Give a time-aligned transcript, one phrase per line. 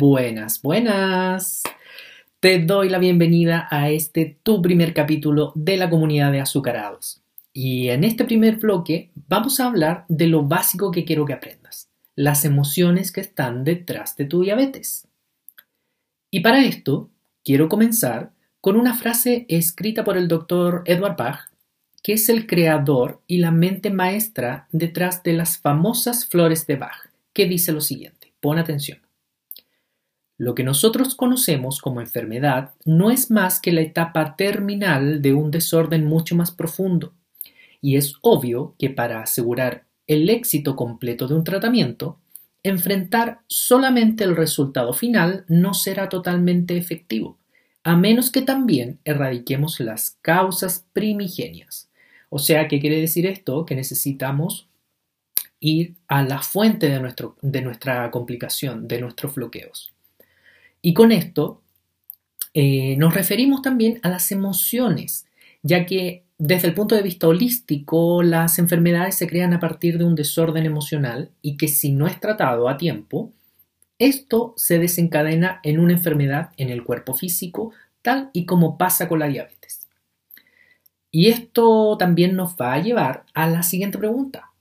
[0.00, 1.64] Buenas, buenas.
[2.38, 7.20] Te doy la bienvenida a este tu primer capítulo de la comunidad de azucarados.
[7.52, 11.90] Y en este primer bloque vamos a hablar de lo básico que quiero que aprendas,
[12.14, 15.08] las emociones que están detrás de tu diabetes.
[16.30, 17.10] Y para esto
[17.42, 18.30] quiero comenzar
[18.60, 21.50] con una frase escrita por el doctor Edward Bach,
[22.04, 27.10] que es el creador y la mente maestra detrás de las famosas flores de Bach,
[27.32, 29.07] que dice lo siguiente, pon atención.
[30.38, 35.50] Lo que nosotros conocemos como enfermedad no es más que la etapa terminal de un
[35.50, 37.12] desorden mucho más profundo,
[37.80, 42.18] y es obvio que para asegurar el éxito completo de un tratamiento,
[42.62, 47.36] enfrentar solamente el resultado final no será totalmente efectivo,
[47.82, 51.90] a menos que también erradiquemos las causas primigenias.
[52.30, 53.66] O sea, ¿qué quiere decir esto?
[53.66, 54.68] Que necesitamos
[55.58, 59.92] ir a la fuente de, nuestro, de nuestra complicación, de nuestros bloqueos.
[60.82, 61.62] Y con esto
[62.54, 65.26] eh, nos referimos también a las emociones,
[65.62, 70.04] ya que desde el punto de vista holístico, las enfermedades se crean a partir de
[70.04, 73.32] un desorden emocional y que si no es tratado a tiempo,
[73.98, 79.18] esto se desencadena en una enfermedad en el cuerpo físico, tal y como pasa con
[79.18, 79.88] la diabetes.
[81.10, 84.52] Y esto también nos va a llevar a la siguiente pregunta.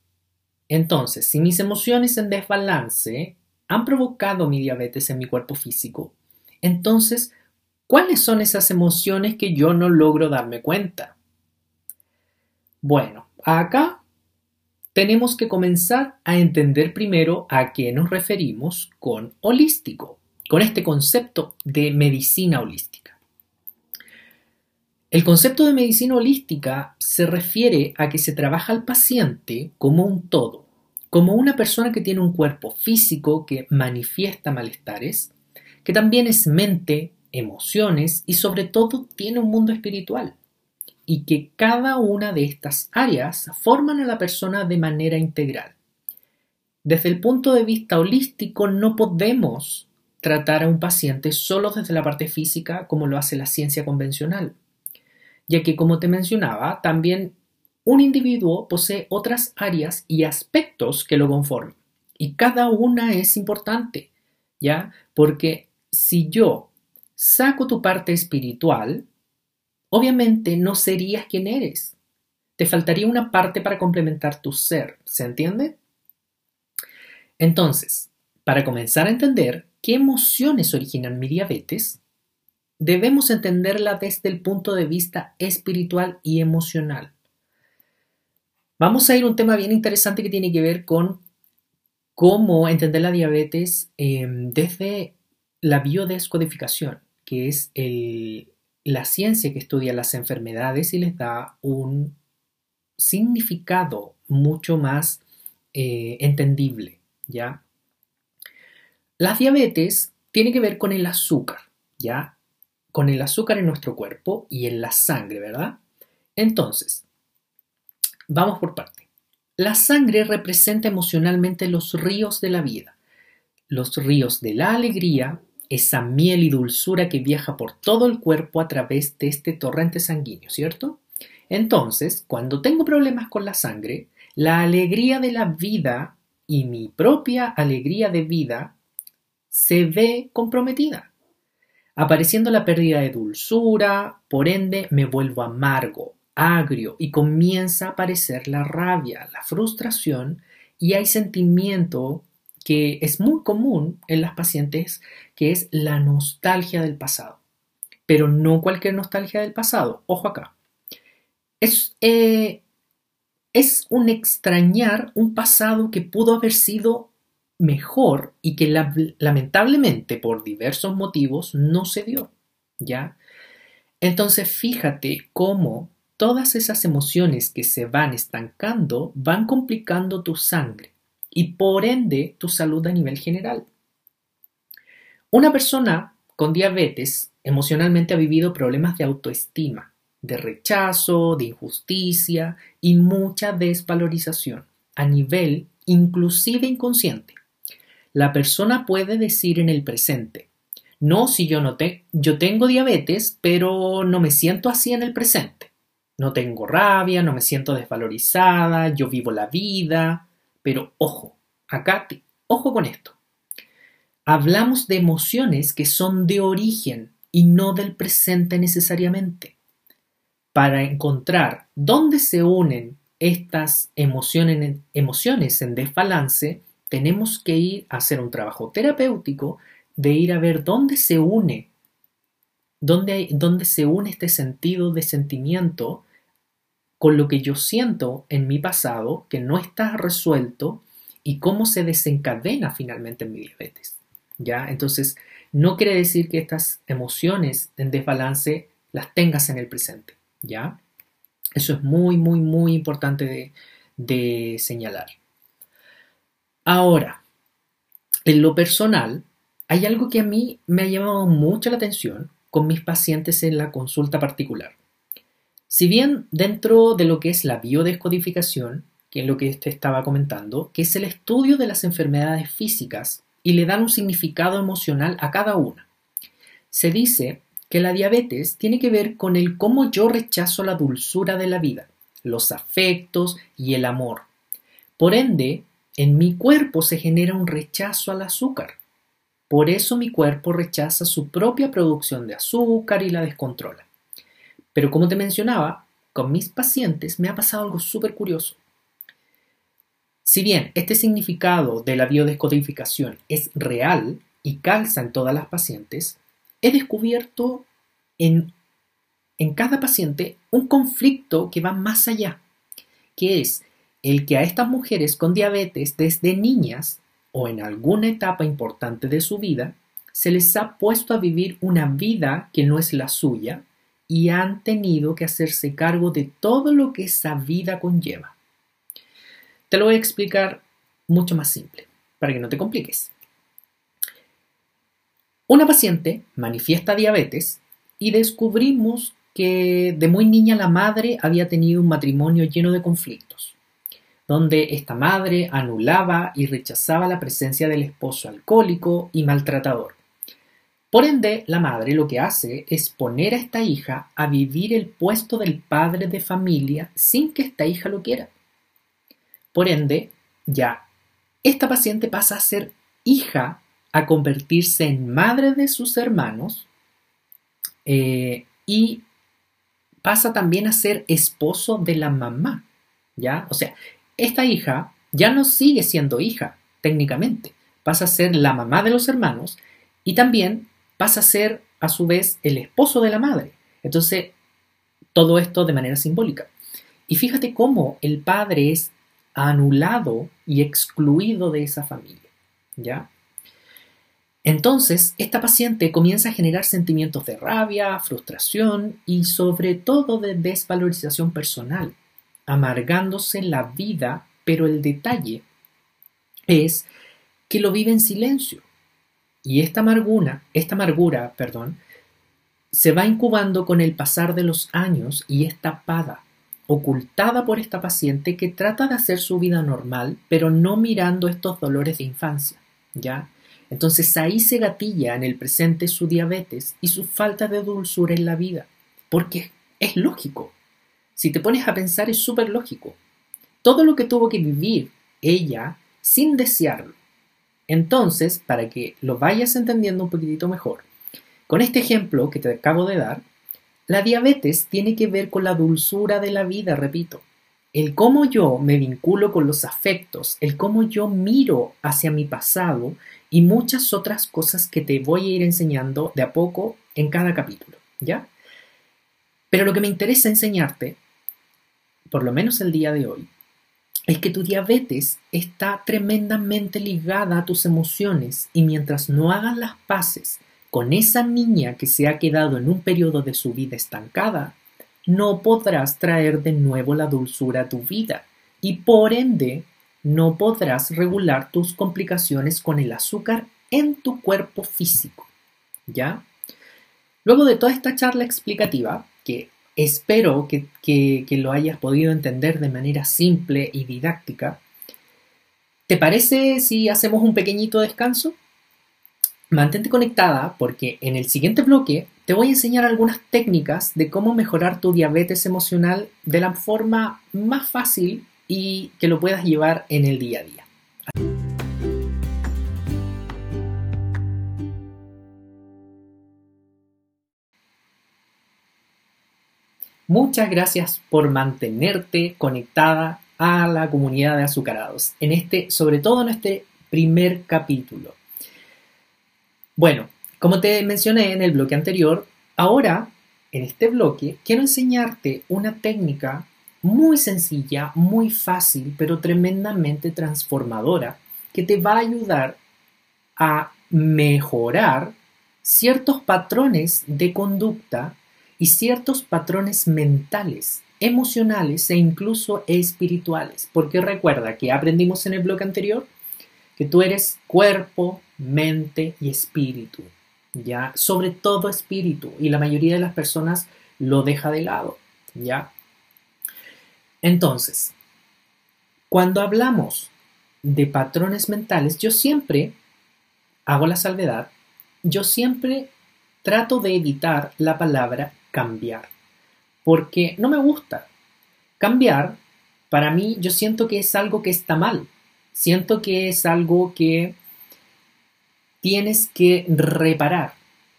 [0.70, 3.37] Entonces, si mis emociones en desbalance
[3.68, 6.14] han provocado mi diabetes en mi cuerpo físico,
[6.62, 7.32] entonces,
[7.86, 11.16] ¿cuáles son esas emociones que yo no logro darme cuenta?
[12.82, 14.02] Bueno, acá
[14.94, 21.56] tenemos que comenzar a entender primero a qué nos referimos con holístico, con este concepto
[21.64, 23.20] de medicina holística.
[25.10, 30.28] El concepto de medicina holística se refiere a que se trabaja al paciente como un
[30.28, 30.67] todo,
[31.10, 35.32] como una persona que tiene un cuerpo físico que manifiesta malestares,
[35.84, 40.36] que también es mente, emociones y sobre todo tiene un mundo espiritual,
[41.06, 45.76] y que cada una de estas áreas forman a la persona de manera integral.
[46.84, 49.88] Desde el punto de vista holístico no podemos
[50.22, 54.54] tratar a un paciente solo desde la parte física como lo hace la ciencia convencional,
[55.48, 57.34] ya que como te mencionaba, también
[57.88, 61.78] un individuo posee otras áreas y aspectos que lo conforman.
[62.18, 64.12] Y cada una es importante,
[64.60, 64.92] ¿ya?
[65.14, 66.70] Porque si yo
[67.16, 69.06] saco tu parte espiritual,
[69.90, 71.96] obviamente no serías quien eres.
[72.58, 75.78] Te faltaría una parte para complementar tu ser, ¿se entiende?
[77.40, 78.12] Entonces,
[78.44, 82.02] para comenzar a entender qué emociones originan mi diabetes,
[82.80, 87.14] debemos entenderla desde el punto de vista espiritual y emocional.
[88.80, 91.22] Vamos a ir a un tema bien interesante que tiene que ver con
[92.14, 95.16] cómo entender la diabetes em, desde
[95.62, 97.72] la biodescodificación, que es
[98.84, 102.16] la ciencia que estudia las enfermedades y les da un
[102.98, 105.22] significado mucho más
[105.74, 107.64] eh, entendible, ¿ya?
[109.18, 111.62] La diabetes tiene que ver con el azúcar,
[111.98, 112.38] ¿ya?
[112.92, 115.80] Con el azúcar en nuestro cuerpo y en la sangre, ¿verdad?
[116.36, 117.07] Entonces,
[118.28, 119.08] Vamos por parte.
[119.56, 122.98] La sangre representa emocionalmente los ríos de la vida,
[123.70, 125.40] los ríos de la alegría,
[125.70, 130.00] esa miel y dulzura que viaja por todo el cuerpo a través de este torrente
[130.00, 131.00] sanguíneo, ¿cierto?
[131.50, 137.48] Entonces, cuando tengo problemas con la sangre, la alegría de la vida y mi propia
[137.48, 138.76] alegría de vida
[139.50, 141.14] se ve comprometida,
[141.96, 148.48] apareciendo la pérdida de dulzura, por ende me vuelvo amargo, agrio y comienza a aparecer
[148.48, 150.44] la rabia, la frustración
[150.78, 152.24] y hay sentimiento
[152.64, 155.02] que es muy común en las pacientes,
[155.36, 157.40] que es la nostalgia del pasado.
[158.06, 160.56] Pero no cualquier nostalgia del pasado, ojo acá.
[161.60, 162.62] Es, eh,
[163.54, 167.10] es un extrañar un pasado que pudo haber sido
[167.58, 168.68] mejor y que
[169.18, 172.32] lamentablemente por diversos motivos no se dio,
[172.78, 173.18] ¿ya?
[174.00, 180.92] Entonces fíjate cómo todas esas emociones que se van estancando van complicando tu sangre
[181.30, 183.66] y por ende tu salud a nivel general.
[185.30, 192.96] Una persona con diabetes emocionalmente ha vivido problemas de autoestima, de rechazo, de injusticia y
[192.96, 194.66] mucha desvalorización
[194.96, 197.36] a nivel inclusive inconsciente.
[198.14, 200.50] La persona puede decir en el presente,
[201.00, 205.14] no, si yo no te, yo tengo diabetes, pero no me siento así en el
[205.14, 205.72] presente.
[206.18, 210.28] No tengo rabia, no me siento desvalorizada, yo vivo la vida,
[210.64, 211.38] pero ojo,
[211.68, 212.08] acá,
[212.48, 213.14] ojo con esto.
[214.26, 219.56] hablamos de emociones que son de origen y no del presente necesariamente.
[220.54, 228.32] Para encontrar dónde se unen estas emociones, en desbalance, tenemos que ir a hacer un
[228.32, 229.60] trabajo terapéutico
[229.96, 231.70] de ir a ver dónde se une,
[232.80, 236.04] dónde se une este sentido de sentimiento
[236.98, 240.84] con lo que yo siento en mi pasado que no está resuelto
[241.24, 243.98] y cómo se desencadena finalmente en mi diabetes.
[244.38, 244.68] ¿Ya?
[244.70, 245.16] Entonces,
[245.52, 250.16] no quiere decir que estas emociones en desbalance las tengas en el presente.
[250.42, 250.80] ¿Ya?
[251.54, 253.54] Eso es muy, muy, muy importante de,
[253.98, 255.08] de señalar.
[256.64, 257.24] Ahora,
[258.26, 259.24] en lo personal,
[259.68, 263.58] hay algo que a mí me ha llamado mucho la atención con mis pacientes en
[263.58, 264.76] la consulta particular.
[265.78, 270.04] Si bien dentro de lo que es la biodescodificación, que es lo que te estaba
[270.04, 275.18] comentando, que es el estudio de las enfermedades físicas y le dan un significado emocional
[275.20, 275.88] a cada una.
[276.72, 281.38] Se dice que la diabetes tiene que ver con el cómo yo rechazo la dulzura
[281.38, 281.88] de la vida,
[282.24, 284.22] los afectos y el amor.
[284.98, 285.62] Por ende,
[285.96, 288.72] en mi cuerpo se genera un rechazo al azúcar.
[289.48, 293.87] Por eso mi cuerpo rechaza su propia producción de azúcar y la descontrola.
[294.78, 298.54] Pero como te mencionaba, con mis pacientes me ha pasado algo súper curioso.
[300.22, 306.20] Si bien este significado de la biodescodificación es real y calza en todas las pacientes,
[306.62, 307.66] he descubierto
[308.20, 308.54] en,
[309.40, 312.40] en cada paciente un conflicto que va más allá,
[313.16, 313.64] que es
[314.04, 317.00] el que a estas mujeres con diabetes desde niñas
[317.32, 319.74] o en alguna etapa importante de su vida
[320.12, 323.64] se les ha puesto a vivir una vida que no es la suya
[324.08, 328.36] y han tenido que hacerse cargo de todo lo que esa vida conlleva.
[329.70, 330.62] Te lo voy a explicar
[331.08, 331.88] mucho más simple,
[332.20, 333.12] para que no te compliques.
[335.48, 337.60] Una paciente manifiesta diabetes
[338.00, 343.56] y descubrimos que de muy niña la madre había tenido un matrimonio lleno de conflictos,
[344.28, 349.97] donde esta madre anulaba y rechazaba la presencia del esposo alcohólico y maltratador
[350.90, 354.88] por ende, la madre lo que hace es poner a esta hija a vivir el
[354.88, 358.30] puesto del padre de familia sin que esta hija lo quiera.
[359.52, 360.12] Por ende,
[360.46, 360.88] ya,
[361.44, 362.72] esta paciente pasa a ser
[363.04, 363.62] hija,
[363.92, 366.68] a convertirse en madre de sus hermanos
[367.84, 369.04] eh, y
[370.02, 372.64] pasa también a ser esposo de la mamá.
[373.18, 373.48] ¿Ya?
[373.50, 373.74] O sea,
[374.16, 377.54] esta hija ya no sigue siendo hija, técnicamente.
[377.84, 379.58] Pasa a ser la mamá de los hermanos
[380.04, 383.54] y también pasa a ser a su vez el esposo de la madre.
[383.84, 384.32] Entonces,
[385.14, 386.48] todo esto de manera simbólica.
[387.08, 388.92] Y fíjate cómo el padre es
[389.34, 392.30] anulado y excluido de esa familia.
[392.76, 393.10] ¿Ya?
[394.44, 401.32] Entonces, esta paciente comienza a generar sentimientos de rabia, frustración y sobre todo de desvalorización
[401.32, 401.96] personal,
[402.46, 405.44] amargándose la vida, pero el detalle
[406.46, 406.86] es
[407.50, 408.62] que lo vive en silencio.
[409.48, 411.78] Y esta amargura, esta amargura, perdón,
[412.70, 416.20] se va incubando con el pasar de los años y es tapada,
[416.68, 421.62] ocultada por esta paciente que trata de hacer su vida normal, pero no mirando estos
[421.62, 422.58] dolores de infancia,
[422.94, 423.30] ¿ya?
[423.70, 428.26] Entonces ahí se gatilla en el presente su diabetes y su falta de dulzura en
[428.26, 428.66] la vida,
[429.08, 430.52] porque es lógico.
[431.14, 432.96] Si te pones a pensar es súper lógico.
[433.62, 436.98] Todo lo que tuvo que vivir ella sin desearlo,
[437.68, 440.80] entonces, para que lo vayas entendiendo un poquitito mejor,
[441.48, 443.22] con este ejemplo que te acabo de dar,
[443.88, 447.22] la diabetes tiene que ver con la dulzura de la vida, repito.
[447.74, 452.96] El cómo yo me vinculo con los afectos, el cómo yo miro hacia mi pasado
[453.30, 457.34] y muchas otras cosas que te voy a ir enseñando de a poco en cada
[457.34, 458.28] capítulo, ¿ya?
[459.50, 460.96] Pero lo que me interesa enseñarte,
[462.10, 463.28] por lo menos el día de hoy,
[464.08, 469.76] es que tu diabetes está tremendamente ligada a tus emociones y mientras no hagas las
[469.86, 470.40] paces
[470.72, 474.56] con esa niña que se ha quedado en un periodo de su vida estancada,
[475.06, 478.26] no podrás traer de nuevo la dulzura a tu vida
[478.62, 479.64] y por ende
[480.04, 485.28] no podrás regular tus complicaciones con el azúcar en tu cuerpo físico.
[485.86, 486.24] ¿Ya?
[487.26, 493.06] Luego de toda esta charla explicativa, que Espero que, lo hayas podido entender de manera
[493.06, 494.60] simple y didáctica.
[495.86, 498.34] ¿Te parece si hacemos un pequeñito descanso?
[499.52, 504.34] Mantente conectada porque en el siguiente bloque te voy a enseñar algunas técnicas de cómo
[504.34, 510.06] mejorar tu diabetes emocional de la forma más fácil y que lo puedas llevar en
[510.06, 510.67] el día a día.
[520.08, 526.30] Muchas gracias por mantenerte conectada a la comunidad de azucarados, en este, sobre todo en
[526.30, 528.16] este primer capítulo.
[529.76, 530.08] Bueno,
[530.40, 533.10] como te mencioné en el bloque anterior, ahora
[533.52, 536.48] en este bloque quiero enseñarte una técnica
[536.82, 541.18] muy sencilla, muy fácil, pero tremendamente transformadora
[541.52, 542.58] que te va a ayudar
[543.36, 545.12] a mejorar
[545.62, 548.16] ciertos patrones de conducta
[548.60, 553.70] y ciertos patrones mentales, emocionales e incluso espirituales.
[553.72, 556.08] Porque recuerda que aprendimos en el bloque anterior
[556.78, 560.04] que tú eres cuerpo, mente y espíritu.
[560.54, 560.92] ¿Ya?
[560.96, 562.34] Sobre todo espíritu.
[562.40, 563.68] Y la mayoría de las personas
[564.00, 564.98] lo deja de lado.
[565.34, 565.72] ¿Ya?
[567.22, 567.94] Entonces,
[569.10, 570.10] cuando hablamos
[570.64, 572.74] de patrones mentales, yo siempre
[573.66, 574.50] hago la salvedad,
[575.04, 575.90] yo siempre
[576.42, 579.08] trato de evitar la palabra cambiar,
[579.84, 581.06] porque no me gusta.
[581.78, 582.38] Cambiar,
[582.90, 585.06] para mí, yo siento que es algo que está mal,
[585.54, 587.36] siento que es algo que
[588.82, 590.56] tienes que reparar.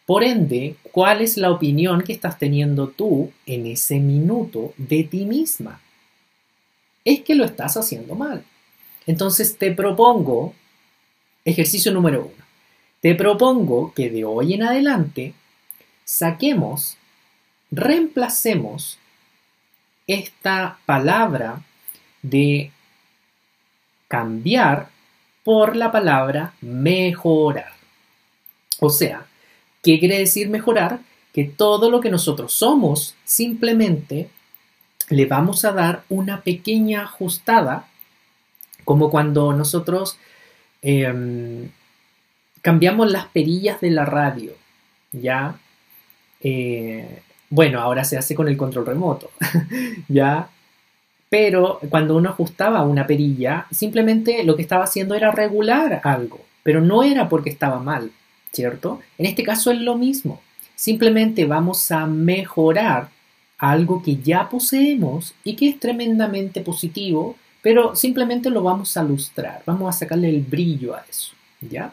[0.07, 5.25] Por ende, ¿cuál es la opinión que estás teniendo tú en ese minuto de ti
[5.25, 5.81] misma?
[7.05, 8.45] Es que lo estás haciendo mal.
[9.05, 10.55] Entonces te propongo,
[11.45, 12.45] ejercicio número uno,
[13.01, 15.35] te propongo que de hoy en adelante
[16.05, 16.99] saquemos
[17.71, 18.99] reemplacemos
[20.07, 21.63] esta palabra
[22.23, 22.73] de
[24.09, 24.89] cambiar
[25.45, 27.73] por la palabra mejorar.
[28.81, 29.27] O sea,
[29.83, 31.01] ¿qué quiere decir mejorar?
[31.33, 34.31] Que todo lo que nosotros somos simplemente
[35.11, 37.87] le vamos a dar una pequeña ajustada,
[38.85, 40.19] como cuando nosotros
[40.83, 41.71] em,
[42.63, 44.53] cambiamos las perillas de la radio,
[45.13, 45.59] ¿ya?
[46.41, 49.31] Eh, bueno, ahora se hace con el control remoto,
[50.09, 50.51] ¿ya?
[51.31, 56.81] Pero cuando uno ajustaba una perilla, simplemente lo que estaba haciendo era regular algo, pero
[56.81, 58.11] no era porque estaba mal,
[58.53, 59.01] ¿cierto?
[59.19, 60.41] En este caso es lo mismo.
[60.75, 63.09] Simplemente vamos a mejorar
[63.59, 69.63] algo que ya poseemos y que es tremendamente positivo, pero simplemente lo vamos a lustrar,
[69.67, 71.93] vamos a sacarle el brillo a eso, ¿ya?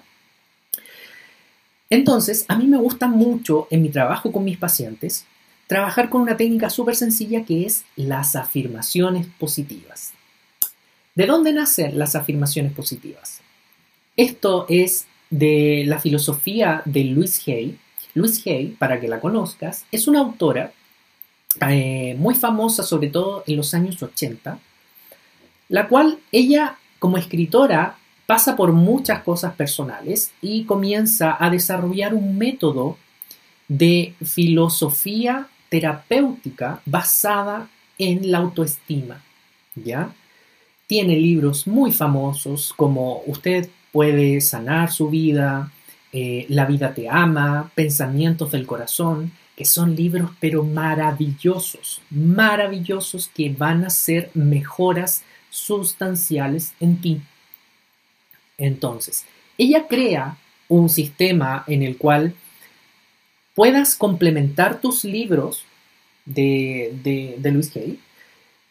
[1.89, 5.25] Entonces, a mí me gusta mucho en mi trabajo con mis pacientes
[5.67, 10.13] trabajar con una técnica súper sencilla que es las afirmaciones positivas.
[11.15, 13.41] ¿De dónde nacen las afirmaciones positivas?
[14.17, 17.77] Esto es de la filosofía de Louise Hay.
[18.13, 20.72] Louise Hay, para que la conozcas, es una autora
[21.69, 24.60] eh, muy famosa, sobre todo en los años 80,
[25.69, 32.38] la cual ella, como escritora, pasa por muchas cosas personales y comienza a desarrollar un
[32.38, 32.98] método
[33.67, 37.67] de filosofía terapéutica basada
[37.98, 39.22] en la autoestima,
[39.75, 40.10] ¿ya?
[40.88, 45.70] Tiene libros muy famosos como Usted puede sanar su vida,
[46.13, 53.50] eh, La vida te ama, Pensamientos del corazón, que son libros pero maravillosos, maravillosos que
[53.50, 57.22] van a ser mejoras sustanciales en ti.
[58.58, 59.25] Entonces,
[59.58, 60.38] ella crea
[60.70, 62.34] un sistema en el cual
[63.55, 65.65] puedas complementar tus libros
[66.25, 68.00] de, de, Luis Hay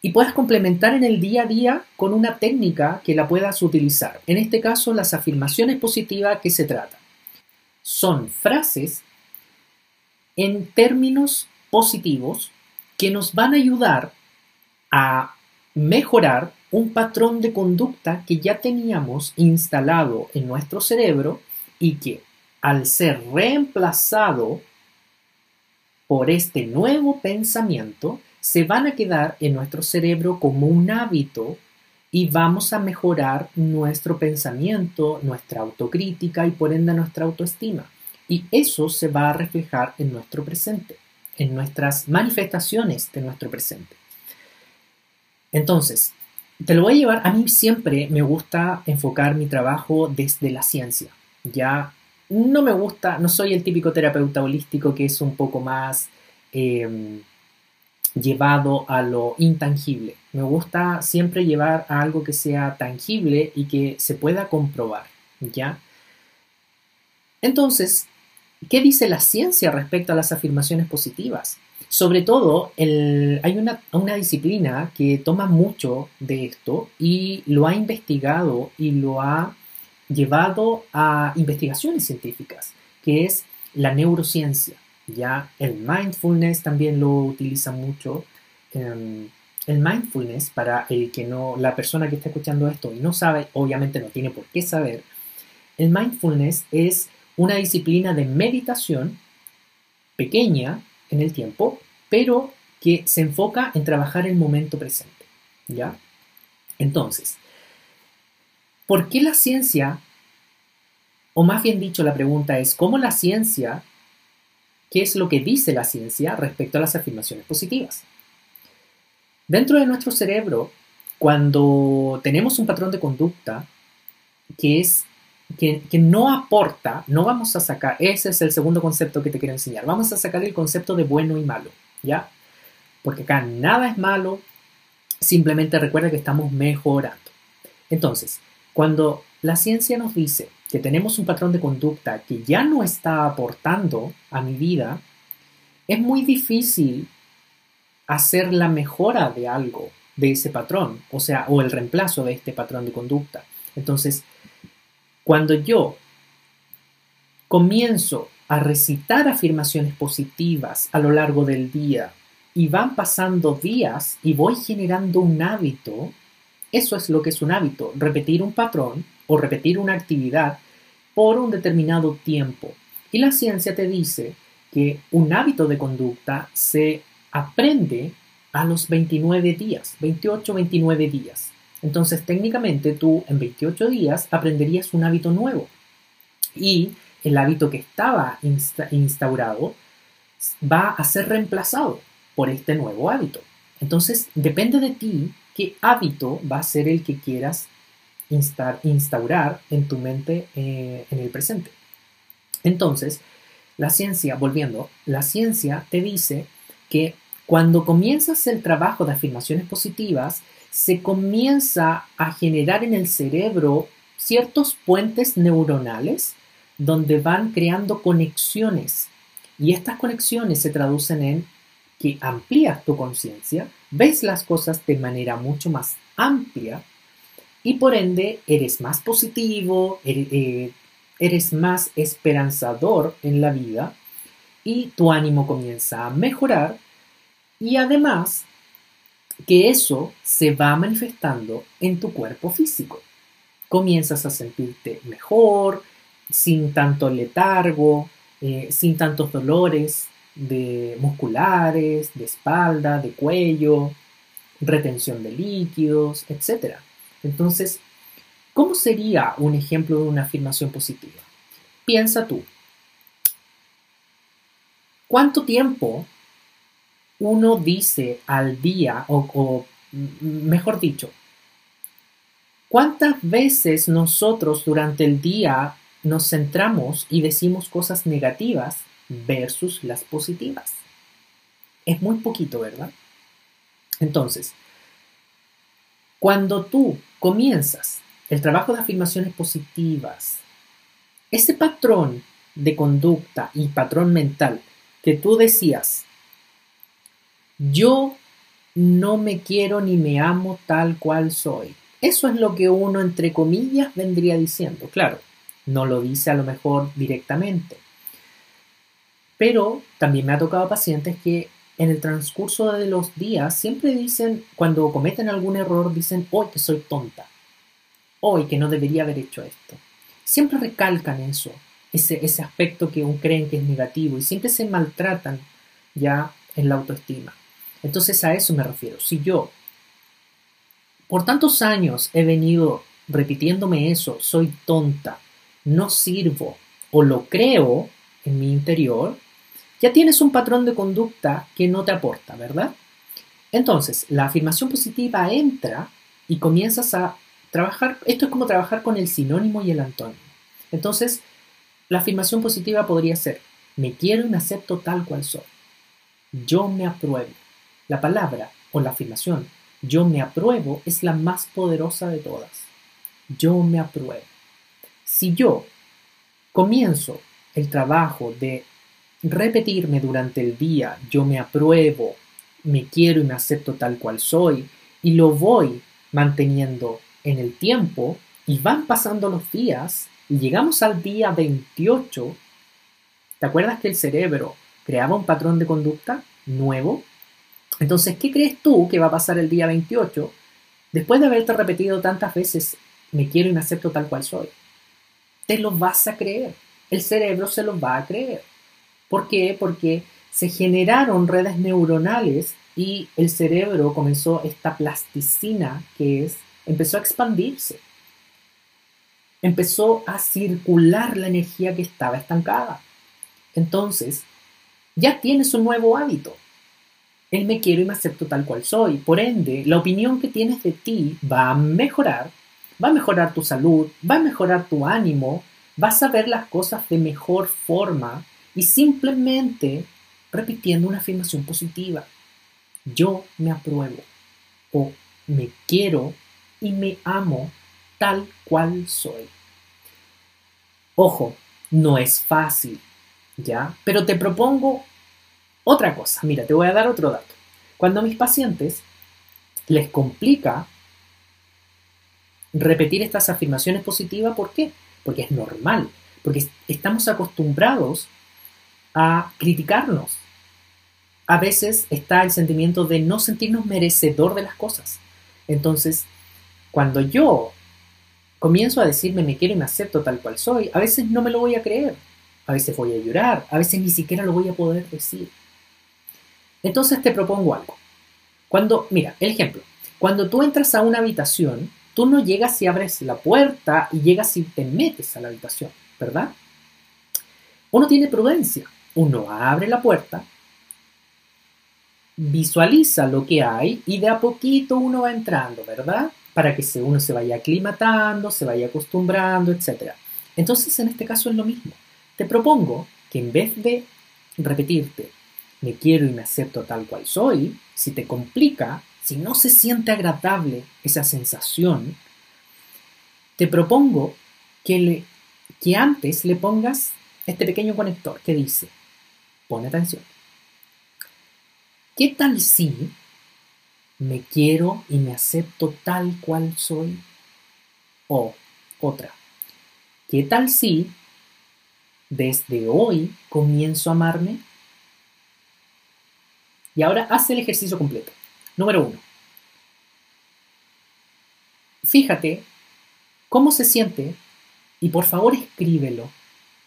[0.02, 4.20] y puedas complementar en el día a día con una técnica que la puedas utilizar.
[4.26, 6.98] En este caso, las afirmaciones positivas que se trata.
[7.82, 9.02] Son frases
[10.36, 12.50] en términos positivos
[12.98, 14.12] que nos van a ayudar
[14.90, 15.34] a
[15.74, 21.40] mejorar un patrón de conducta que ya teníamos instalado en nuestro cerebro
[21.78, 22.22] y que
[22.60, 24.60] al ser reemplazado
[26.14, 31.58] por este nuevo pensamiento se van a quedar en nuestro cerebro como un hábito
[32.12, 37.90] y vamos a mejorar nuestro pensamiento, nuestra autocrítica y por ende nuestra autoestima.
[38.28, 40.98] Y eso se va a reflejar en nuestro presente,
[41.36, 43.96] en nuestras manifestaciones de nuestro presente.
[45.50, 46.12] Entonces,
[46.64, 50.62] te lo voy a llevar, a mí siempre me gusta enfocar mi trabajo desde la
[50.62, 51.08] ciencia.
[51.42, 51.92] Ya
[52.28, 56.08] no me gusta, no soy el típico terapeuta holístico que es un poco más
[56.52, 57.20] em,
[58.14, 60.16] llevado a lo intangible.
[60.32, 65.04] Me gusta siempre llevar a algo que sea tangible y que se pueda comprobar,
[65.40, 65.78] ¿ya?
[67.42, 68.06] Entonces,
[68.70, 71.58] ¿qué dice la ciencia respecto a las afirmaciones positivas?
[71.88, 73.58] Sobre todo, hay
[73.92, 79.54] una disciplina que toma mucho de esto y lo ha investigado y lo ha
[80.08, 83.44] llevado a investigaciones científicas, que es
[83.74, 84.76] la neurociencia.
[85.06, 88.24] Ya el mindfulness también lo utiliza mucho.
[88.72, 89.28] Em,
[89.66, 93.48] el mindfulness, para el que no, la persona que está escuchando esto y no sabe,
[93.54, 95.02] obviamente no tiene por qué saber,
[95.78, 99.18] el mindfulness es una disciplina de meditación
[100.16, 100.80] pequeña
[101.10, 105.24] en el tiempo, pero que se enfoca en trabajar el momento presente.
[105.66, 105.96] ¿Ya?
[106.78, 107.38] Entonces,
[108.86, 109.98] ¿por qué la ciencia,
[111.32, 113.82] o más bien dicho, la pregunta es, ¿cómo la ciencia,
[114.90, 118.02] qué es lo que dice la ciencia respecto a las afirmaciones positivas?
[119.46, 120.70] Dentro de nuestro cerebro,
[121.18, 123.66] cuando tenemos un patrón de conducta
[124.58, 125.04] que es
[125.58, 129.54] que, no aporta, no vamos a sacar, ese es el segundo concepto que te quiero
[129.54, 131.70] enseñar, vamos a sacar el concepto de bueno y malo,
[132.02, 132.28] ¿ya?
[133.02, 134.40] Porque acá nada es malo,
[135.20, 137.30] simplemente recuerda que estamos mejorando.
[137.90, 138.40] Entonces,
[138.74, 143.24] cuando la ciencia nos dice que tenemos un patrón de conducta que ya no está
[143.24, 145.00] aportando a mi vida,
[145.88, 147.08] es muy difícil
[148.06, 152.52] hacer la mejora de algo de ese patrón, o sea, o el reemplazo de este
[152.52, 153.44] patrón de conducta.
[153.76, 154.24] Entonces,
[155.22, 155.96] cuando yo
[157.48, 162.12] comienzo a recitar afirmaciones positivas a lo largo del día
[162.54, 166.12] y van pasando días y voy generando un hábito,
[166.76, 170.58] eso es lo que es un hábito, repetir un patrón o repetir una actividad
[171.14, 172.74] por un determinado tiempo.
[173.12, 174.34] Y la ciencia te dice
[174.72, 178.12] que un hábito de conducta se aprende
[178.52, 181.52] a los 29 días, 28, 29 días.
[181.80, 185.68] Entonces, técnicamente tú en 28 días aprenderías un hábito nuevo.
[186.56, 186.90] Y
[187.22, 188.40] el hábito que estaba
[188.90, 189.76] instaurado
[190.60, 192.00] va a ser reemplazado
[192.34, 193.40] por este nuevo hábito.
[193.80, 197.68] Entonces, depende de ti qué hábito va a ser el que quieras
[198.30, 201.70] instaurar en tu mente eh, en el presente.
[202.62, 203.20] Entonces,
[203.76, 206.46] la ciencia, volviendo, la ciencia te dice
[206.88, 207.14] que
[207.46, 214.76] cuando comienzas el trabajo de afirmaciones positivas, se comienza a generar en el cerebro ciertos
[214.84, 216.34] puentes neuronales
[216.78, 219.08] donde van creando conexiones.
[219.58, 221.46] Y estas conexiones se traducen en
[222.04, 226.82] que amplías tu conciencia, ves las cosas de manera mucho más amplia
[227.62, 230.70] y por ende eres más positivo, eh,
[231.18, 233.94] eres más esperanzador en la vida
[234.64, 236.76] y tu ánimo comienza a mejorar
[237.58, 238.44] y además
[239.46, 243.00] que eso se va manifestando en tu cuerpo físico.
[243.70, 245.82] Comienzas a sentirte mejor,
[246.30, 248.10] sin tanto letargo,
[248.42, 253.92] eh, sin tantos dolores de musculares, de espalda, de cuello,
[254.60, 256.76] retención de líquidos, etc.
[257.22, 257.80] Entonces,
[258.52, 261.22] ¿cómo sería un ejemplo de una afirmación positiva?
[261.84, 262.42] Piensa tú,
[265.06, 266.06] ¿cuánto tiempo
[267.18, 269.64] uno dice al día, o,
[270.20, 271.10] mejor dicho,
[272.68, 278.80] ¿cuántas veces nosotros durante el día nos centramos y decimos cosas negativas
[279.26, 280.72] versus las positivas?
[281.86, 282.90] Es muy poquito, ¿verdad?
[284.00, 284.52] Entonces,
[286.18, 288.00] cuando tú comienzas
[288.30, 290.38] el trabajo de afirmaciones positivas,
[291.30, 292.22] ese patrón
[292.54, 294.60] de conducta y patrón mental
[295.02, 296.04] que tú decías,
[297.58, 298.16] yo
[298.74, 301.74] no me quiero ni me amo tal cual soy.
[302.00, 304.88] Eso es lo que uno, entre comillas, vendría diciendo.
[304.90, 305.20] Claro,
[305.66, 307.76] no lo dice a lo mejor directamente.
[309.44, 314.42] Pero también me ha tocado pacientes que en el transcurso de los días siempre dicen,
[314.56, 317.26] cuando cometen algún error, dicen, hoy que soy tonta.
[318.20, 319.76] Hoy que no debería haber hecho esto.
[320.24, 321.52] Siempre recalcan eso,
[321.92, 325.38] ese, ese aspecto que creen que es negativo y siempre se maltratan
[325.94, 327.34] ya en la autoestima.
[327.82, 328.98] Entonces a eso me refiero.
[328.98, 329.50] Si yo
[331.06, 335.18] por tantos años he venido repitiéndome eso, soy tonta,
[335.66, 336.56] no sirvo
[336.90, 337.90] o lo creo
[338.24, 339.18] en mi interior,
[339.84, 342.74] ya tienes un patrón de conducta que no te aporta, ¿verdad?
[343.52, 345.90] Entonces, la afirmación positiva entra
[346.26, 347.18] y comienzas a
[347.50, 350.18] trabajar, esto es como trabajar con el sinónimo y el antónimo.
[350.72, 351.20] Entonces,
[351.90, 353.42] la afirmación positiva podría ser,
[353.76, 355.42] me quiero y me acepto tal cual soy.
[356.32, 357.34] Yo me apruebo.
[357.86, 359.46] La palabra o la afirmación
[359.82, 362.62] yo me apruebo es la más poderosa de todas.
[363.28, 364.24] Yo me apruebo.
[365.04, 365.66] Si yo
[366.52, 367.20] comienzo
[367.54, 368.64] el trabajo de
[369.30, 372.16] repetirme durante el día, yo me apruebo,
[372.62, 374.68] me quiero y me acepto tal cual soy,
[375.02, 375.82] y lo voy
[376.12, 382.36] manteniendo en el tiempo, y van pasando los días, y llegamos al día 28,
[383.38, 387.02] ¿te acuerdas que el cerebro creaba un patrón de conducta nuevo.
[387.80, 390.32] Entonces, ¿qué crees tú que va a pasar el día 28
[390.92, 392.76] después de haberte repetido tantas veces,
[393.10, 394.48] me quiero y me acepto tal cual soy?
[395.46, 396.54] Te lo vas a creer.
[396.90, 398.42] El cerebro se lo va a creer.
[399.14, 399.56] ¿Por qué?
[399.56, 407.00] Porque se generaron redes neuronales y el cerebro comenzó esta plasticina que es, empezó a
[407.00, 407.78] expandirse.
[409.40, 412.80] Empezó a circular la energía que estaba estancada.
[413.54, 414.24] Entonces,
[414.96, 416.36] ya tienes un nuevo hábito.
[417.30, 418.96] El me quiero y me acepto tal cual soy.
[418.96, 422.32] Por ende, la opinión que tienes de ti va a mejorar,
[422.82, 425.44] va a mejorar tu salud, va a mejorar tu ánimo,
[425.76, 429.84] vas a ver las cosas de mejor forma y simplemente
[430.32, 432.06] repitiendo una afirmación positiva.
[432.84, 434.02] Yo me apruebo
[434.72, 434.92] o
[435.26, 436.12] me quiero
[436.60, 437.50] y me amo
[437.98, 439.28] tal cual soy.
[440.96, 441.36] Ojo,
[441.70, 442.80] no es fácil,
[443.36, 443.74] ¿ya?
[443.84, 444.84] Pero te propongo
[445.64, 446.20] otra cosa.
[446.24, 447.34] Mira, te voy a dar otro dato.
[447.76, 448.82] Cuando a mis pacientes
[449.66, 450.66] les complica
[452.52, 454.72] repetir estas afirmaciones positivas, ¿por qué?
[455.02, 455.88] Porque es normal,
[456.22, 458.08] porque estamos acostumbrados
[458.94, 460.12] a criticarnos.
[461.26, 464.98] A veces está el sentimiento de no sentirnos merecedor de las cosas.
[465.48, 466.04] Entonces,
[466.70, 467.52] cuando yo
[468.38, 471.30] comienzo a decirme me quiero y me acepto tal cual soy, a veces no me
[471.30, 471.94] lo voy a creer,
[472.46, 475.30] a veces voy a llorar, a veces ni siquiera lo voy a poder decir.
[476.62, 477.76] Entonces te propongo algo.
[478.48, 479.62] Cuando, mira, el ejemplo,
[479.98, 484.36] cuando tú entras a una habitación, tú no llegas y abres la puerta y llegas
[484.36, 486.30] y te metes a la habitación, ¿verdad?
[487.70, 490.24] Uno tiene prudencia, uno abre la puerta,
[492.16, 496.12] visualiza lo que hay y de a poquito uno va entrando, ¿verdad?
[496.32, 499.92] Para que uno se vaya aclimatando, se vaya acostumbrando, etc.
[500.36, 501.72] Entonces, en este caso es lo mismo.
[502.16, 503.84] Te propongo que en vez de
[504.38, 505.10] repetirte,
[505.60, 509.92] me quiero y me acepto tal cual soy, si te complica, si no se siente
[509.92, 511.96] agradable esa sensación,
[513.36, 514.14] te propongo
[514.64, 515.04] que, le,
[515.60, 516.92] que antes le pongas
[517.26, 518.68] este pequeño conector que dice,
[519.48, 520.02] pone atención,
[521.96, 522.90] ¿qué tal si
[523.98, 526.98] me quiero y me acepto tal cual soy?
[528.08, 528.34] O
[528.80, 529.10] otra,
[530.08, 530.90] ¿qué tal si
[532.10, 534.38] desde hoy comienzo a amarme?
[536.74, 538.12] Y ahora haz el ejercicio completo.
[538.56, 538.98] Número uno.
[541.84, 542.42] Fíjate
[543.28, 544.14] cómo se siente
[544.80, 546.10] y por favor escríbelo.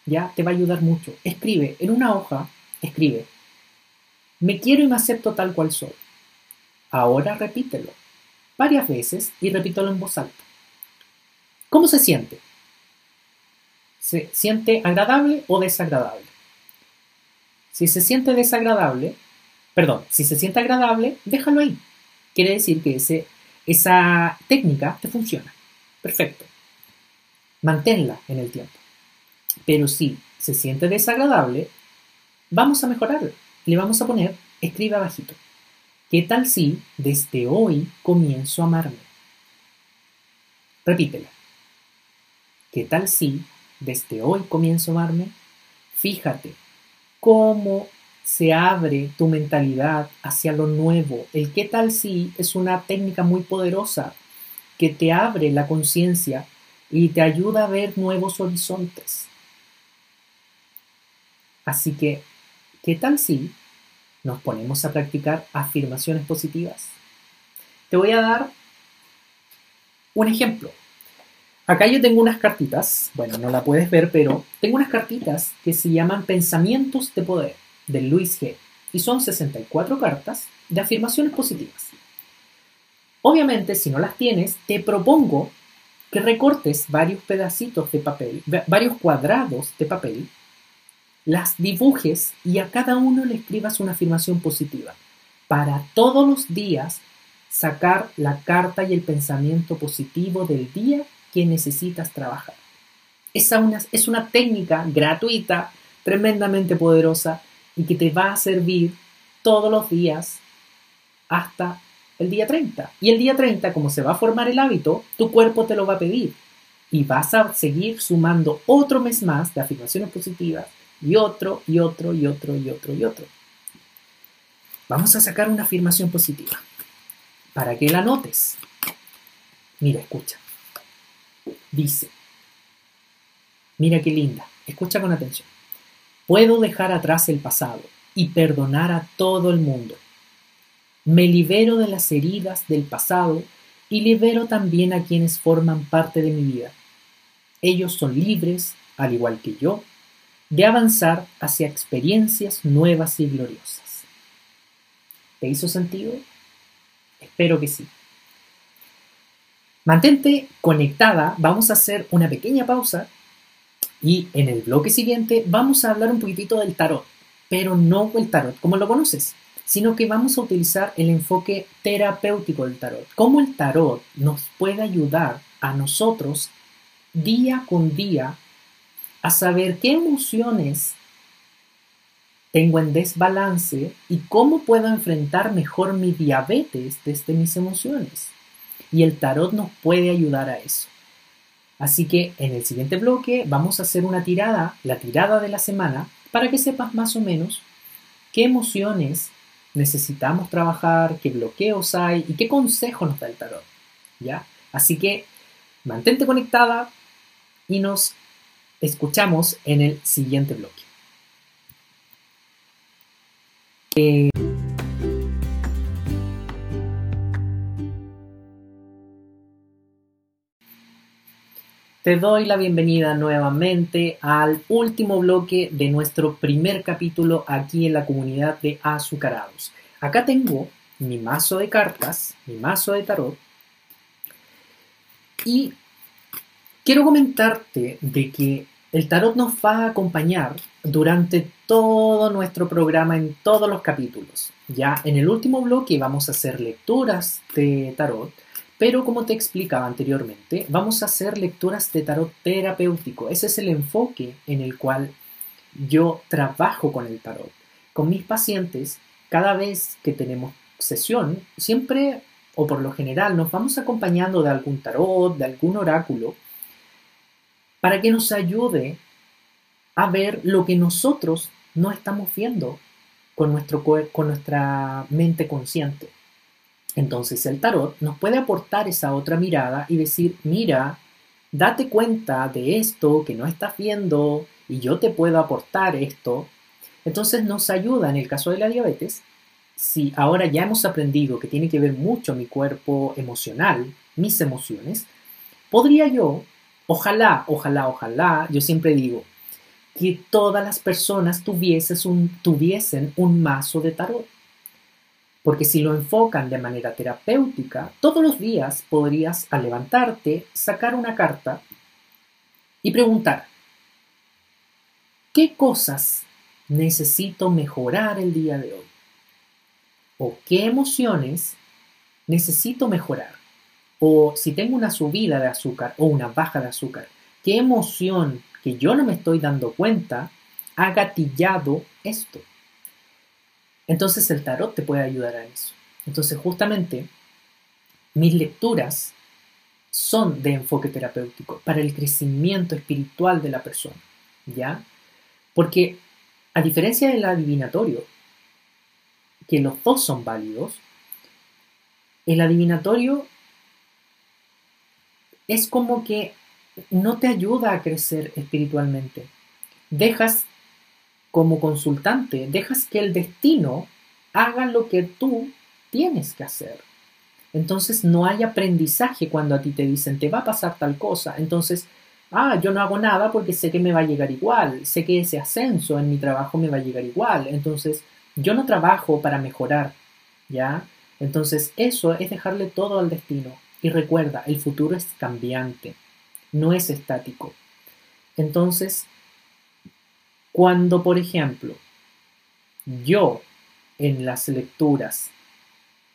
[0.06, 1.14] Ya te va a ayudar mucho.
[1.24, 2.48] Escribe en una hoja,
[2.82, 3.26] escribe.
[4.40, 5.92] Me quiero y me acepto tal cual soy.
[6.90, 7.92] Ahora repítelo
[8.56, 10.44] varias veces y repítelo en voz alta.
[11.70, 12.38] ¿Cómo se siente?
[14.00, 16.24] ¿Se siente agradable o desagradable?
[17.72, 19.14] Si se siente desagradable,
[19.74, 21.78] perdón, si se siente agradable, déjalo ahí.
[22.34, 23.26] Quiere decir que ese,
[23.66, 25.54] esa técnica te funciona.
[26.02, 26.44] Perfecto.
[27.62, 28.72] Manténla en el tiempo.
[29.66, 31.68] Pero si se siente desagradable,
[32.50, 33.30] vamos a mejorarla.
[33.66, 35.34] Le vamos a poner, escribe abajito.
[36.10, 38.96] ¿Qué tal si desde hoy comienzo a amarme?
[40.84, 41.28] Repítela.
[42.72, 43.44] ¿Qué tal si
[43.80, 45.28] desde hoy comienzo a amarme?
[45.94, 46.54] Fíjate
[47.20, 47.88] cómo
[48.24, 51.26] se abre tu mentalidad hacia lo nuevo.
[51.32, 54.14] El qué tal si es una técnica muy poderosa
[54.78, 56.46] que te abre la conciencia
[56.90, 59.26] y te ayuda a ver nuevos horizontes.
[61.64, 62.22] Así que,
[62.82, 63.52] ¿qué tal si
[64.22, 66.88] nos ponemos a practicar afirmaciones positivas?
[67.90, 68.50] Te voy a dar
[70.14, 70.70] un ejemplo.
[71.66, 75.72] Acá yo tengo unas cartitas, bueno, no la puedes ver, pero tengo unas cartitas que
[75.72, 78.54] se llaman pensamientos de poder de Luis G.
[78.92, 81.88] Y son 64 cartas de afirmaciones positivas.
[83.20, 85.50] Obviamente, si no las tienes, te propongo
[86.10, 90.28] que recortes varios pedacitos de papel, varios cuadrados de papel,
[91.28, 94.94] las dibujes y a cada uno le escribas una afirmación positiva.
[95.46, 97.02] Para todos los días
[97.50, 101.02] sacar la carta y el pensamiento positivo del día
[101.34, 102.54] que necesitas trabajar.
[103.34, 103.62] Esa
[103.92, 105.70] es una técnica gratuita,
[106.02, 107.42] tremendamente poderosa
[107.76, 108.94] y que te va a servir
[109.42, 110.38] todos los días
[111.28, 111.78] hasta
[112.18, 112.90] el día 30.
[113.02, 115.84] Y el día 30, como se va a formar el hábito, tu cuerpo te lo
[115.84, 116.32] va a pedir.
[116.90, 120.64] Y vas a seguir sumando otro mes más de afirmaciones positivas
[121.00, 123.26] y otro y otro y otro y otro y otro.
[124.88, 126.58] Vamos a sacar una afirmación positiva
[127.52, 128.56] para que la notes.
[129.80, 130.38] Mira, escucha.
[131.70, 132.08] Dice,
[133.78, 135.46] mira qué linda, escucha con atención.
[136.26, 137.82] Puedo dejar atrás el pasado
[138.14, 139.94] y perdonar a todo el mundo.
[141.04, 143.42] Me libero de las heridas del pasado
[143.88, 146.72] y libero también a quienes forman parte de mi vida.
[147.62, 149.82] Ellos son libres, al igual que yo,
[150.50, 154.04] de avanzar hacia experiencias nuevas y gloriosas.
[155.40, 156.14] ¿Te hizo sentido?
[157.20, 157.86] Espero que sí.
[159.84, 163.08] Mantente conectada, vamos a hacer una pequeña pausa
[164.02, 167.04] y en el bloque siguiente vamos a hablar un poquitito del tarot,
[167.48, 169.34] pero no el tarot como lo conoces,
[169.64, 173.06] sino que vamos a utilizar el enfoque terapéutico del tarot.
[173.14, 176.50] Cómo el tarot nos puede ayudar a nosotros
[177.12, 178.36] día con día
[179.22, 180.94] a saber qué emociones
[182.52, 188.28] tengo en desbalance y cómo puedo enfrentar mejor mi diabetes desde mis emociones.
[188.90, 190.88] Y el tarot nos puede ayudar a eso.
[191.78, 195.58] Así que en el siguiente bloque vamos a hacer una tirada, la tirada de la
[195.58, 197.62] semana, para que sepas más o menos
[198.32, 199.30] qué emociones
[199.74, 203.62] necesitamos trabajar, qué bloqueos hay y qué consejo nos da el tarot.
[204.20, 204.44] ¿Ya?
[204.72, 205.26] Así que
[205.84, 206.90] mantente conectada
[207.68, 208.14] y nos
[208.80, 210.82] escuchamos en el siguiente bloque.
[213.96, 214.30] Eh,
[222.08, 228.06] Te doy la bienvenida nuevamente al último bloque de nuestro primer capítulo aquí en la
[228.06, 229.72] comunidad de azucarados.
[230.00, 230.68] Acá tengo
[231.00, 233.36] mi mazo de cartas, mi mazo de tarot.
[235.44, 235.74] Y
[236.88, 243.36] quiero comentarte de que el tarot nos va a acompañar durante todo nuestro programa en
[243.42, 244.52] todos los capítulos.
[244.68, 248.32] Ya en el último bloque vamos a hacer lecturas de tarot
[248.78, 253.28] pero como te explicaba anteriormente, vamos a hacer lecturas de tarot terapéutico.
[253.28, 255.10] Ese es el enfoque en el cual
[255.88, 257.50] yo trabajo con el tarot.
[257.92, 258.98] Con mis pacientes,
[259.28, 262.22] cada vez que tenemos sesión, siempre
[262.54, 266.34] o por lo general nos vamos acompañando de algún tarot, de algún oráculo,
[267.80, 268.98] para que nos ayude
[269.94, 272.78] a ver lo que nosotros no estamos viendo
[273.34, 276.08] con, nuestro, con nuestra mente consciente.
[276.96, 280.98] Entonces el tarot nos puede aportar esa otra mirada y decir, mira,
[281.52, 286.48] date cuenta de esto que no estás viendo y yo te puedo aportar esto.
[287.04, 289.22] Entonces nos ayuda en el caso de la diabetes,
[289.76, 295.06] si ahora ya hemos aprendido que tiene que ver mucho mi cuerpo emocional, mis emociones,
[295.70, 296.42] podría yo,
[296.88, 299.22] ojalá, ojalá, ojalá, yo siempre digo,
[299.94, 304.26] que todas las personas tuviesen un mazo de tarot
[305.48, 311.14] porque si lo enfocan de manera terapéutica, todos los días podrías al levantarte, sacar una
[311.14, 311.62] carta
[312.82, 313.46] y preguntar,
[315.32, 316.24] ¿qué cosas
[316.68, 318.84] necesito mejorar el día de hoy?
[320.18, 321.54] ¿O qué emociones
[322.26, 323.37] necesito mejorar?
[323.98, 327.08] O si tengo una subida de azúcar o una baja de azúcar,
[327.42, 330.30] ¿qué emoción que yo no me estoy dando cuenta
[330.76, 332.40] ha gatillado esto?
[333.86, 335.72] Entonces el tarot te puede ayudar a eso.
[336.06, 337.08] Entonces justamente
[338.14, 339.14] mis lecturas
[339.90, 343.96] son de enfoque terapéutico para el crecimiento espiritual de la persona,
[344.46, 344.84] ¿ya?
[345.54, 345.98] Porque
[346.54, 348.04] a diferencia del adivinatorio,
[349.48, 350.74] que los dos son válidos,
[352.26, 353.26] el adivinatorio
[355.48, 356.34] es como que
[356.90, 359.26] no te ayuda a crecer espiritualmente.
[359.90, 360.44] Dejas
[361.30, 363.86] como consultante, dejas que el destino
[364.32, 365.50] haga lo que tú
[365.90, 366.78] tienes que hacer.
[367.52, 371.34] Entonces no hay aprendizaje cuando a ti te dicen te va a pasar tal cosa.
[371.38, 371.86] Entonces,
[372.30, 375.20] ah, yo no hago nada porque sé que me va a llegar igual, sé que
[375.20, 377.46] ese ascenso en mi trabajo me va a llegar igual.
[377.48, 378.04] Entonces,
[378.36, 379.94] yo no trabajo para mejorar,
[380.48, 380.84] ¿ya?
[381.20, 383.52] Entonces, eso es dejarle todo al destino.
[383.82, 385.94] Y recuerda, el futuro es cambiante,
[386.52, 387.54] no es estático.
[388.36, 389.06] Entonces,
[390.52, 391.74] cuando, por ejemplo,
[393.04, 393.42] yo
[393.98, 395.30] en las lecturas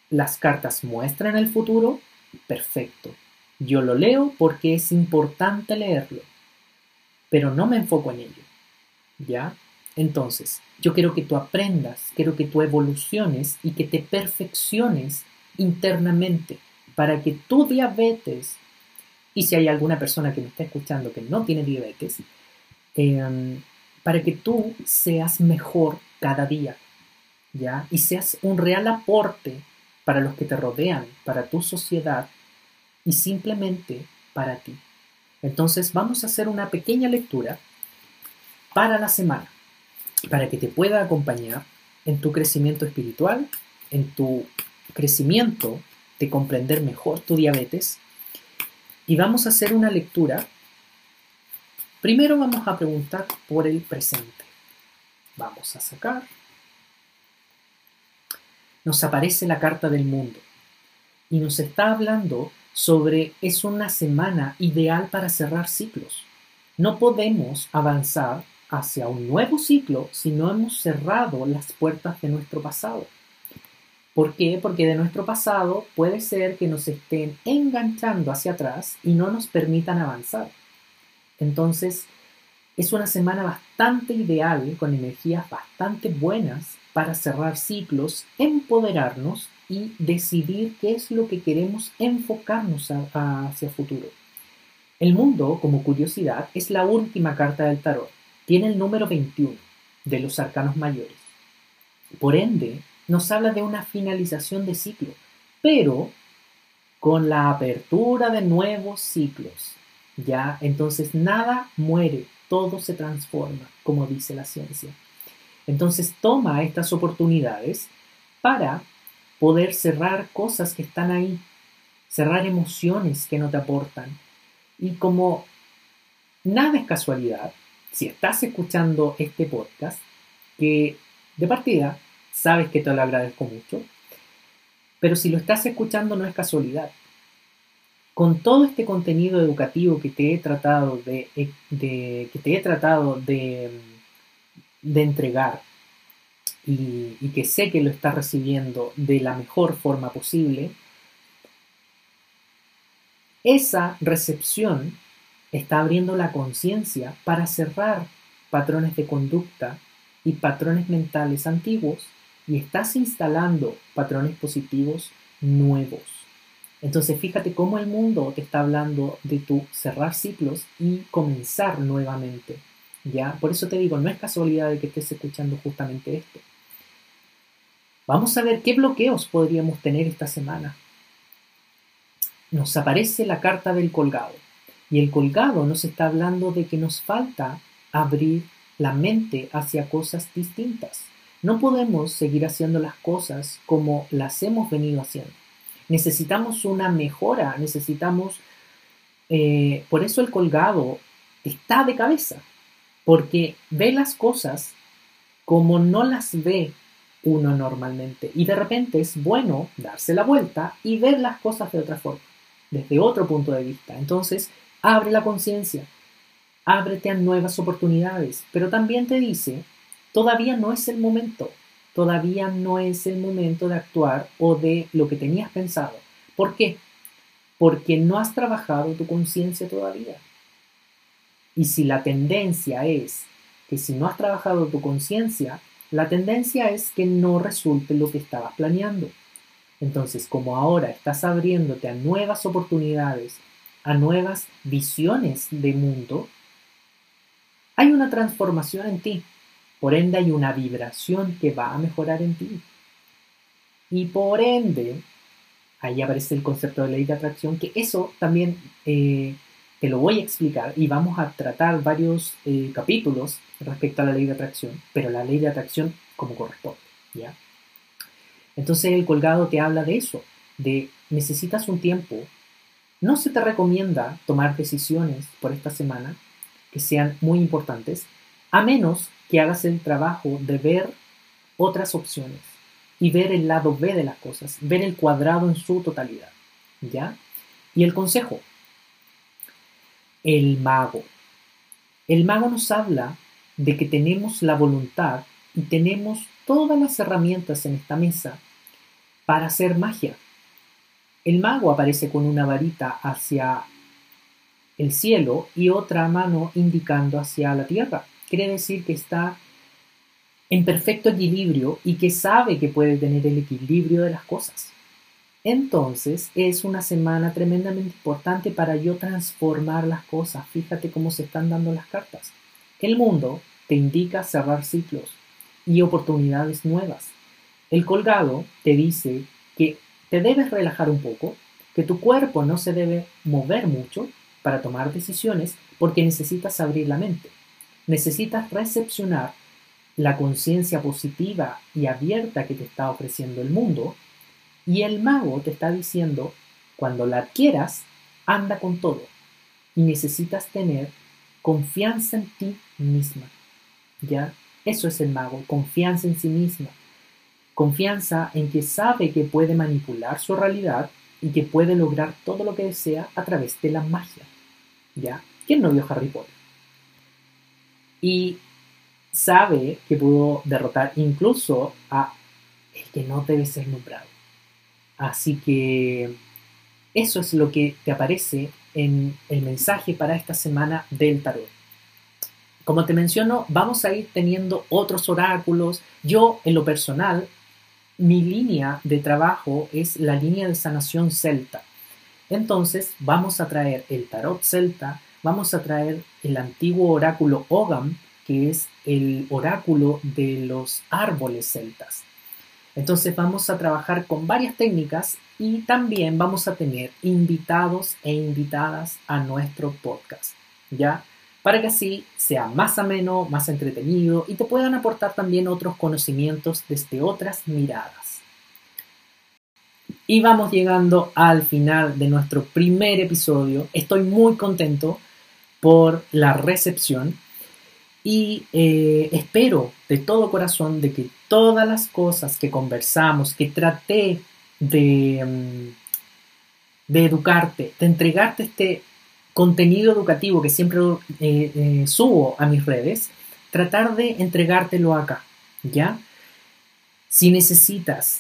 [0.10, 2.00] las cartas muestran el futuro,
[2.48, 3.16] perfecto.
[3.60, 6.22] Yo lo leo porque es importante leerlo,
[7.30, 8.44] pero no me enfoco en ello.
[9.20, 9.56] ¿Ya?
[9.96, 15.24] Entonces, yo quiero que tú aprendas, quiero que tú evoluciones y que te perfecciones
[15.58, 16.58] internamente
[16.96, 18.58] para que tu diabetes,
[19.34, 22.18] y si hay alguna persona que me está escuchando que no tiene diabetes,
[22.96, 23.60] eh,
[24.04, 26.78] para que tú seas mejor cada día,
[27.54, 27.88] ¿ya?
[27.90, 29.62] Y seas un real aporte
[30.06, 32.30] para los que te rodean, para tu sociedad
[33.06, 34.76] y simplemente para ti.
[35.42, 37.60] Entonces vamos a hacer una pequeña lectura
[38.74, 39.48] para la semana,
[40.30, 41.64] para que te pueda acompañar
[42.06, 43.48] en tu crecimiento espiritual,
[43.92, 44.46] en tu
[44.94, 45.80] crecimiento
[46.24, 48.00] de comprender mejor tu diabetes.
[49.06, 50.48] Y vamos a hacer una lectura.
[52.02, 54.46] Primero vamos a preguntar por el presente.
[55.36, 56.24] Vamos a sacar.
[58.86, 60.40] Nos aparece la carta del mundo
[61.30, 66.24] y nos está hablando sobre es una semana ideal para cerrar ciclos.
[66.78, 72.62] No podemos avanzar hacia un nuevo ciclo si no hemos cerrado las puertas de nuestro
[72.62, 73.08] pasado.
[74.14, 74.60] ¿Por qué?
[74.62, 79.48] Porque de nuestro pasado puede ser que nos estén enganchando hacia atrás y no nos
[79.48, 80.50] permitan avanzar.
[81.40, 82.06] Entonces,
[82.78, 90.76] es una semana bastante ideal, con energías bastante buenas para cerrar ciclos, empoderarnos y decidir
[90.80, 94.08] qué es lo que queremos enfocarnos hacia el futuro.
[95.00, 98.10] El mundo, como curiosidad, es la última carta del tarot.
[98.46, 99.56] Tiene el número 21
[100.06, 101.18] de los arcanos mayores.
[102.20, 105.14] Por ende, nos habla de una finalización de ciclo,
[105.62, 106.12] pero
[107.00, 109.74] con la apertura de nuevos ciclos.
[110.16, 114.90] Ya, entonces nada muere, todo se transforma, como dice la ciencia.
[115.66, 117.88] Entonces toma estas oportunidades
[118.42, 118.84] para
[119.40, 121.40] poder cerrar cosas que están ahí,
[122.08, 124.18] cerrar emociones que no te aportan.
[124.78, 125.46] Y como
[126.44, 127.54] nada es casualidad,
[127.92, 130.00] si estás escuchando este podcast,
[130.58, 130.98] que
[131.38, 131.98] de partida
[132.34, 133.82] sabes que te lo agradezco mucho,
[135.00, 136.92] pero si lo estás escuchando no es casualidad.
[138.14, 143.72] Con todo este contenido educativo que te he tratado de, que te he tratado de,
[144.82, 145.62] de entregar,
[146.66, 150.72] y, que sé que lo está recibiendo de la mejor forma posible,
[153.44, 154.98] esa recepción
[155.52, 158.08] está abriendo la conciencia para cerrar
[158.50, 159.78] patrones de conducta
[160.24, 162.08] y patrones mentales antiguos
[162.48, 166.02] y estás instalando patrones positivos nuevos.
[166.82, 172.58] Entonces fíjate cómo el mundo te está hablando de tu cerrar ciclos y comenzar nuevamente.
[173.06, 173.38] ¿Ya?
[173.40, 176.40] Por eso te digo, no es casualidad de que estés escuchando justamente esto.
[178.06, 180.76] Vamos a ver qué bloqueos podríamos tener esta semana.
[182.52, 184.36] Nos aparece la carta del colgado.
[184.90, 187.60] Y el colgado nos está hablando de que nos falta
[187.94, 188.44] abrir
[188.78, 191.06] la mente hacia cosas distintas.
[191.44, 195.32] No podemos seguir haciendo las cosas como las hemos venido haciendo.
[195.90, 198.40] Necesitamos una mejora, necesitamos...
[199.30, 201.00] Eh, por eso el colgado
[201.44, 202.38] está de cabeza,
[203.06, 204.74] porque ve las cosas
[205.46, 206.72] como no las ve
[207.24, 208.32] uno normalmente.
[208.36, 212.22] Y de repente es bueno darse la vuelta y ver las cosas de otra forma,
[212.72, 213.98] desde otro punto de vista.
[213.98, 214.50] Entonces,
[214.82, 215.86] abre la conciencia,
[216.66, 219.64] ábrete a nuevas oportunidades, pero también te dice,
[220.14, 221.52] todavía no es el momento,
[221.94, 225.98] todavía no es el momento de actuar o de lo que tenías pensado.
[226.36, 226.78] ¿Por qué?
[227.58, 230.16] Porque no has trabajado tu conciencia todavía.
[231.56, 233.26] Y si la tendencia es
[233.70, 235.60] que si no has trabajado tu conciencia,
[235.92, 239.10] la tendencia es que no resulte lo que estabas planeando.
[239.80, 243.38] Entonces, como ahora estás abriéndote a nuevas oportunidades,
[243.84, 246.30] a nuevas visiones de mundo,
[247.76, 249.24] hay una transformación en ti.
[249.84, 252.62] Por ende, hay una vibración que va a mejorar en ti.
[253.90, 255.02] Y por ende,
[255.82, 259.36] ahí aparece el concepto de ley de atracción, que eso también eh,
[259.82, 264.14] te lo voy a explicar y vamos a tratar varios eh, capítulos respecto a la
[264.14, 266.80] ley de atracción, pero la ley de atracción como corresponde,
[267.14, 267.36] ¿ya?
[268.56, 270.24] Entonces el colgado te habla de eso,
[270.58, 272.24] de necesitas un tiempo.
[273.02, 276.16] No se te recomienda tomar decisiones por esta semana
[276.72, 278.06] que sean muy importantes,
[278.50, 280.94] a menos que hagas el trabajo de ver
[281.58, 282.40] otras opciones
[283.00, 286.30] y ver el lado B de las cosas, ver el cuadrado en su totalidad,
[286.82, 287.18] ¿ya?
[287.74, 288.42] Y el consejo,
[290.24, 291.04] el mago.
[292.08, 293.18] El mago nos habla
[293.58, 295.22] de que tenemos la voluntad
[295.56, 298.38] y tenemos todas las herramientas en esta mesa
[299.26, 300.16] para hacer magia.
[301.26, 303.64] El mago aparece con una varita hacia
[304.78, 308.06] el cielo y otra mano indicando hacia la tierra.
[308.34, 309.38] Quiere decir que está
[310.50, 314.72] en perfecto equilibrio y que sabe que puede tener el equilibrio de las cosas.
[315.44, 320.48] Entonces es una semana tremendamente importante para yo transformar las cosas.
[320.48, 322.34] Fíjate cómo se están dando las cartas.
[322.80, 325.12] El mundo te indica cerrar ciclos
[325.68, 327.10] y oportunidades nuevas.
[327.70, 329.26] El colgado te dice
[329.56, 329.78] que
[330.10, 331.36] te debes relajar un poco,
[331.76, 334.10] que tu cuerpo no se debe mover mucho
[334.42, 337.30] para tomar decisiones porque necesitas abrir la mente.
[337.88, 339.34] Necesitas recepcionar
[339.96, 343.96] la conciencia positiva y abierta que te está ofreciendo el mundo.
[344.66, 346.34] Y el mago te está diciendo,
[346.76, 347.84] cuando la quieras,
[348.26, 349.04] anda con todo.
[349.76, 350.90] Y necesitas tener
[351.42, 353.30] confianza en ti misma.
[354.02, 354.34] ¿Ya?
[354.66, 356.70] Eso es el mago, confianza en sí misma.
[357.54, 360.90] Confianza en que sabe que puede manipular su realidad
[361.22, 364.24] y que puede lograr todo lo que desea a través de la magia.
[364.96, 365.22] ¿Ya?
[365.46, 366.43] ¿Quién no vio Harry Potter?
[368.04, 368.38] Y
[369.14, 372.14] sabe que pudo derrotar incluso a
[372.76, 374.06] el que no debe ser nombrado.
[374.98, 376.14] Así que
[376.94, 381.48] eso es lo que te aparece en el mensaje para esta semana del tarot.
[382.64, 385.82] Como te menciono, vamos a ir teniendo otros oráculos.
[386.02, 387.28] Yo, en lo personal,
[387.98, 391.64] mi línea de trabajo es la línea de sanación celta.
[392.30, 397.98] Entonces, vamos a traer el tarot celta, vamos a traer el antiguo oráculo Ogam,
[398.28, 402.04] que es el oráculo de los árboles celtas.
[402.76, 408.98] Entonces vamos a trabajar con varias técnicas y también vamos a tener invitados e invitadas
[409.08, 410.34] a nuestro podcast,
[410.72, 411.04] ¿ya?
[411.42, 416.64] Para que así sea más ameno, más entretenido y te puedan aportar también otros conocimientos
[416.68, 418.22] desde otras miradas.
[420.08, 423.68] Y vamos llegando al final de nuestro primer episodio.
[423.72, 425.00] Estoy muy contento
[425.64, 427.18] por la recepción
[428.04, 434.20] y eh, espero de todo corazón de que todas las cosas que conversamos, que traté
[434.60, 435.24] de,
[436.90, 438.82] mm, educarte, de entregarte este
[439.34, 440.82] contenido educativo que siempre
[441.22, 443.10] eh, eh, subo a mis redes,
[443.50, 445.24] tratar de entregártelo acá,
[445.64, 445.98] ¿ya?
[447.08, 448.20] Si necesitas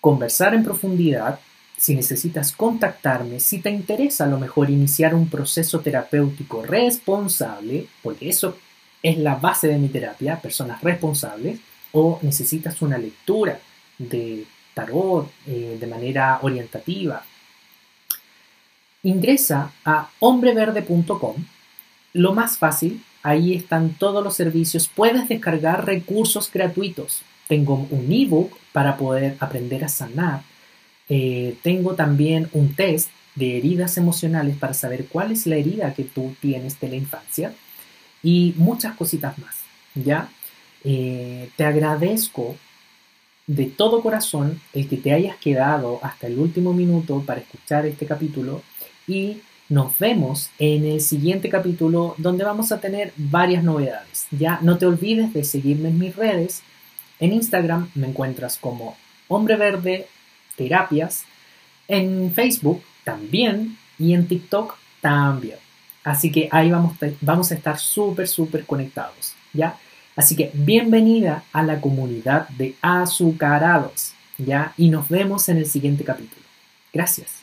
[0.00, 1.40] conversar en profundidad,
[1.76, 8.28] si necesitas contactarme, si te interesa a lo mejor iniciar un proceso terapéutico responsable, porque
[8.28, 8.56] eso
[9.02, 11.58] es la base de mi terapia, personas responsables,
[11.92, 13.58] o necesitas una lectura
[13.98, 17.24] de tarot eh, de manera orientativa,
[19.02, 21.36] ingresa a hombreverde.com.
[22.14, 24.88] Lo más fácil, ahí están todos los servicios.
[24.88, 27.22] Puedes descargar recursos gratuitos.
[27.48, 30.42] Tengo un ebook para poder aprender a sanar.
[31.14, 36.04] Eh, tengo también un test de heridas emocionales para saber cuál es la herida que
[36.04, 37.52] tú tienes de la infancia
[38.22, 39.56] y muchas cositas más.
[39.94, 40.30] ¿Ya?
[40.84, 42.56] Eh, te agradezco
[43.46, 48.06] de todo corazón el que te hayas quedado hasta el último minuto para escuchar este
[48.06, 48.62] capítulo
[49.06, 54.28] y nos vemos en el siguiente capítulo donde vamos a tener varias novedades.
[54.30, 56.62] Ya no te olvides de seguirme en mis redes.
[57.20, 58.96] En Instagram me encuentras como
[59.28, 60.06] Hombre Verde
[60.56, 61.24] Terapias,
[61.88, 65.56] en Facebook también y en TikTok también.
[66.04, 69.76] Así que ahí vamos, vamos a estar súper, súper conectados, ¿ya?
[70.16, 74.74] Así que bienvenida a la comunidad de azucarados, ¿ya?
[74.76, 76.42] Y nos vemos en el siguiente capítulo.
[76.92, 77.41] Gracias.